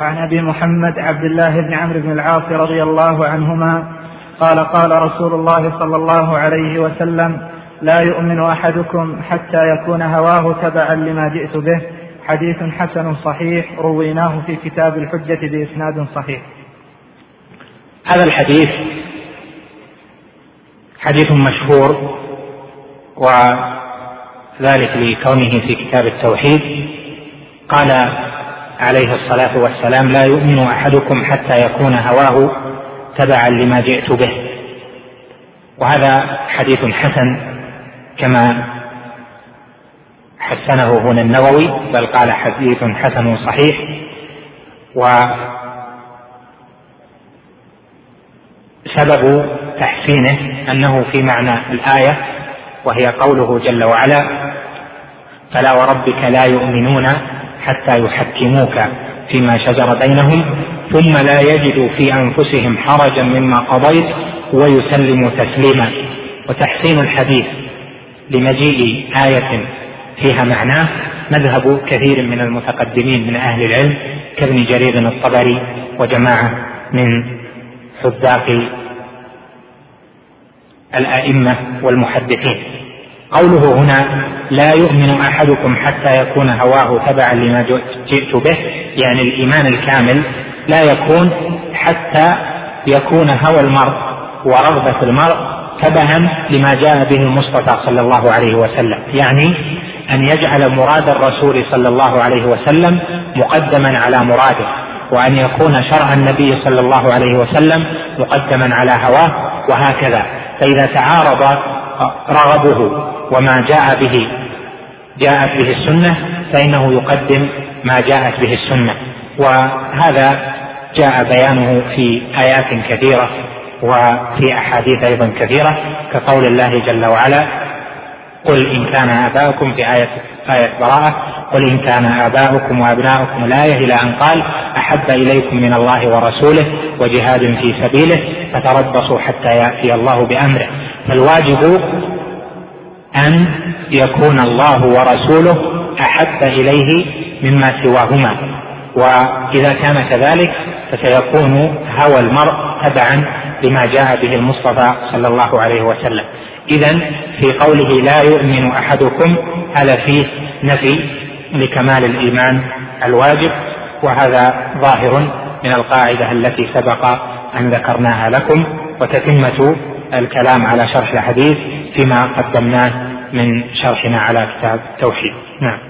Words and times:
عن 0.00 0.18
أبي 0.18 0.42
محمد 0.42 0.98
عبد 0.98 1.24
الله 1.24 1.60
بن 1.60 1.74
عمرو 1.74 2.00
بن 2.00 2.12
العاص 2.12 2.42
رضي 2.50 2.82
الله 2.82 3.26
عنهما 3.26 3.92
قال 4.40 4.58
قال 4.58 5.02
رسول 5.02 5.34
الله 5.34 5.78
صلى 5.78 5.96
الله 5.96 6.38
عليه 6.38 6.78
وسلم 6.78 7.48
لا 7.82 8.00
يؤمن 8.00 8.42
أحدكم 8.42 9.22
حتى 9.22 9.62
يكون 9.68 10.02
هواه 10.02 10.52
تبعا 10.62 10.94
لما 10.94 11.28
جئت 11.28 11.56
به. 11.56 11.80
حديث 12.26 12.56
حسن 12.78 13.14
صحيح 13.14 13.78
رويناه 13.78 14.40
في 14.46 14.56
كتاب 14.56 14.98
الحجة 14.98 15.46
بإسناد 15.46 16.06
صحيح. 16.14 16.40
هذا 18.04 18.24
الحديث 18.24 18.70
حديث 21.00 21.32
مشهور 21.32 22.18
وذلك 23.16 24.90
لكونه 24.96 25.60
في 25.60 25.74
كتاب 25.74 26.06
التوحيد. 26.06 26.88
قال 27.68 28.12
عليه 28.78 29.14
الصلاة 29.14 29.58
والسلام 29.58 30.12
لا 30.12 30.24
يؤمن 30.24 30.58
أحدكم 30.58 31.24
حتى 31.24 31.66
يكون 31.66 31.94
هواه 31.94 32.50
تبعا 33.18 33.48
لما 33.48 33.80
جئت 33.80 34.12
به. 34.12 34.32
وهذا 35.78 36.38
حديث 36.48 36.84
حسن 36.84 37.40
كما 38.18 38.64
حسنه 40.38 40.98
هنا 40.98 41.22
النووي 41.22 41.92
بل 41.92 42.06
قال 42.06 42.32
حديث 42.32 42.84
حسن 42.84 43.36
صحيح. 43.36 43.76
و 44.94 45.04
سبب 48.96 49.46
تحسينه 49.80 50.38
أنه 50.70 51.04
في 51.12 51.22
معنى 51.22 51.54
الآية 51.70 52.16
وهي 52.84 53.06
قوله 53.06 53.58
جل 53.58 53.84
وعلا 53.84 54.52
فلا 55.54 55.72
وربك 55.72 56.38
لا 56.38 56.44
يؤمنون 56.46 57.06
حتى 57.68 58.02
يحكموك 58.04 58.76
فيما 59.30 59.58
شجر 59.58 59.88
بينهم 59.98 60.44
ثم 60.92 61.24
لا 61.26 61.40
يجدوا 61.40 61.88
في 61.88 62.14
أنفسهم 62.14 62.78
حرجا 62.78 63.22
مما 63.22 63.58
قضيت 63.58 64.08
ويسلموا 64.52 65.30
تسليما. 65.30 65.92
وتحسين 66.48 67.00
الحديث 67.00 67.46
لمجيء 68.30 69.06
آية 69.24 69.64
فيها 70.22 70.44
معناه 70.44 70.88
مذهب 71.30 71.80
كثير 71.86 72.22
من 72.22 72.40
المتقدمين 72.40 73.26
من 73.26 73.36
أهل 73.36 73.62
العلم 73.62 73.96
كابن 74.36 74.64
جرير 74.64 75.08
الطبري 75.08 75.58
وجماعة 75.98 76.50
من 76.92 77.24
حذاق 78.02 78.68
الأئمة 80.98 81.56
والمحدثين. 81.82 82.77
قوله 83.32 83.72
هنا 83.80 84.28
لا 84.50 84.70
يؤمن 84.82 85.20
أحدكم 85.20 85.76
حتى 85.76 86.22
يكون 86.22 86.50
هواه 86.50 87.06
تبعا 87.06 87.34
لما 87.34 87.66
جئت 88.06 88.36
به 88.36 88.56
يعني 88.96 89.22
الإيمان 89.22 89.66
الكامل 89.66 90.24
لا 90.68 90.78
يكون 90.92 91.30
حتى 91.74 92.36
يكون 92.86 93.30
هوى 93.30 93.60
المرء 93.60 93.94
ورغبة 94.44 95.02
المرء 95.02 95.58
تبعا 95.82 96.48
لما 96.50 96.74
جاء 96.74 97.08
به 97.10 97.22
المصطفى 97.26 97.76
صلى 97.86 98.00
الله 98.00 98.32
عليه 98.32 98.54
وسلم. 98.54 98.98
يعني 99.08 99.46
أن 100.10 100.22
يجعل 100.22 100.76
مراد 100.76 101.08
الرسول 101.08 101.66
صلى 101.70 101.84
الله 101.88 102.22
عليه 102.22 102.46
وسلم 102.46 103.00
مقدما 103.36 103.98
على 103.98 104.16
مراده 104.24 104.68
وأن 105.12 105.36
يكون 105.36 105.74
شرع 105.90 106.12
النبي 106.12 106.62
صلى 106.64 106.80
الله 106.80 107.12
عليه 107.12 107.38
وسلم 107.38 107.84
مقدما 108.18 108.74
على 108.74 108.90
هواه 108.90 109.62
وهكذا. 109.68 110.26
فإذا 110.60 110.86
تعارض 110.94 111.42
رغبه 112.30 113.08
وما 113.32 113.64
جاء 113.68 114.00
به 114.00 114.28
جاءت 115.18 115.62
به 115.62 115.70
السنة 115.70 116.16
فإنه 116.52 116.92
يقدم 116.92 117.48
ما 117.84 118.00
جاءت 118.00 118.40
به 118.40 118.54
السنة. 118.54 118.94
وهذا 119.38 120.54
جاء 120.96 121.24
بيانه 121.24 121.82
في 121.96 122.22
آيات 122.36 122.84
كثيرة 122.88 123.30
وفي 123.82 124.54
أحاديث 124.58 125.04
أيضا 125.04 125.32
كثيرة 125.40 125.78
كقول 126.12 126.46
الله 126.46 126.70
جل 126.86 127.04
وعلا 127.06 127.46
قل 128.44 128.66
إن 128.66 128.84
كان 128.84 129.10
آباؤكم 129.10 129.74
في 129.74 129.86
آية 129.86 130.08
آية 130.50 130.72
براءة 130.80 131.16
قل 131.52 131.70
إن 131.70 131.78
كان 131.78 132.04
آباؤكم 132.04 132.80
وأبناؤكم 132.80 133.44
الآية 133.44 133.84
إلى 133.84 133.94
أن 134.02 134.12
قال 134.12 134.42
أحب 134.76 135.10
إليكم 135.10 135.56
من 135.56 135.72
الله 135.72 136.08
ورسوله 136.08 136.66
وجهاد 137.00 137.44
في 137.44 137.74
سبيله 137.84 138.22
فتربصوا 138.52 139.18
حتى 139.18 139.48
يأتي 139.48 139.94
الله 139.94 140.26
بأمره. 140.26 140.68
فالواجب 141.08 141.82
أن 143.26 143.46
يكون 143.90 144.38
الله 144.40 144.84
ورسوله 144.84 145.58
أحب 146.00 146.42
إليه 146.42 147.04
مما 147.42 147.84
سواهما. 147.84 148.36
وإذا 148.96 149.72
كان 149.72 150.04
كذلك 150.10 150.52
فسيكون 150.92 151.52
هوى 152.00 152.20
المرء 152.20 152.54
تبعا 152.82 153.24
لما 153.62 153.86
جاء 153.86 154.16
به 154.22 154.34
المصطفى 154.34 154.94
صلى 155.12 155.28
الله 155.28 155.60
عليه 155.60 155.82
وسلم. 155.82 156.24
إذا 156.70 156.90
في 157.40 157.58
قوله 157.60 158.00
لا 158.02 158.18
يؤمن 158.30 158.70
أحدكم 158.70 159.36
هذا 159.74 159.96
فيه 159.96 160.26
نفي 160.62 161.08
لكمال 161.52 162.04
الإيمان 162.04 162.60
الواجب 163.04 163.50
وهذا 164.02 164.72
ظاهر 164.80 165.28
من 165.64 165.72
القاعدة 165.72 166.32
التي 166.32 166.68
سبق 166.74 167.06
أن 167.60 167.70
ذكرناها 167.70 168.30
لكم 168.30 168.64
وتتمة 169.00 169.76
الكلام 170.14 170.66
على 170.66 170.88
شرح 170.88 171.12
الحديث 171.12 171.56
فيما 171.96 172.16
قدمناه 172.36 172.92
من 173.32 173.74
شرحنا 173.74 174.18
على 174.18 174.48
كتاب 174.58 174.80
التوحيد. 174.94 175.34
نعم. 175.60 175.87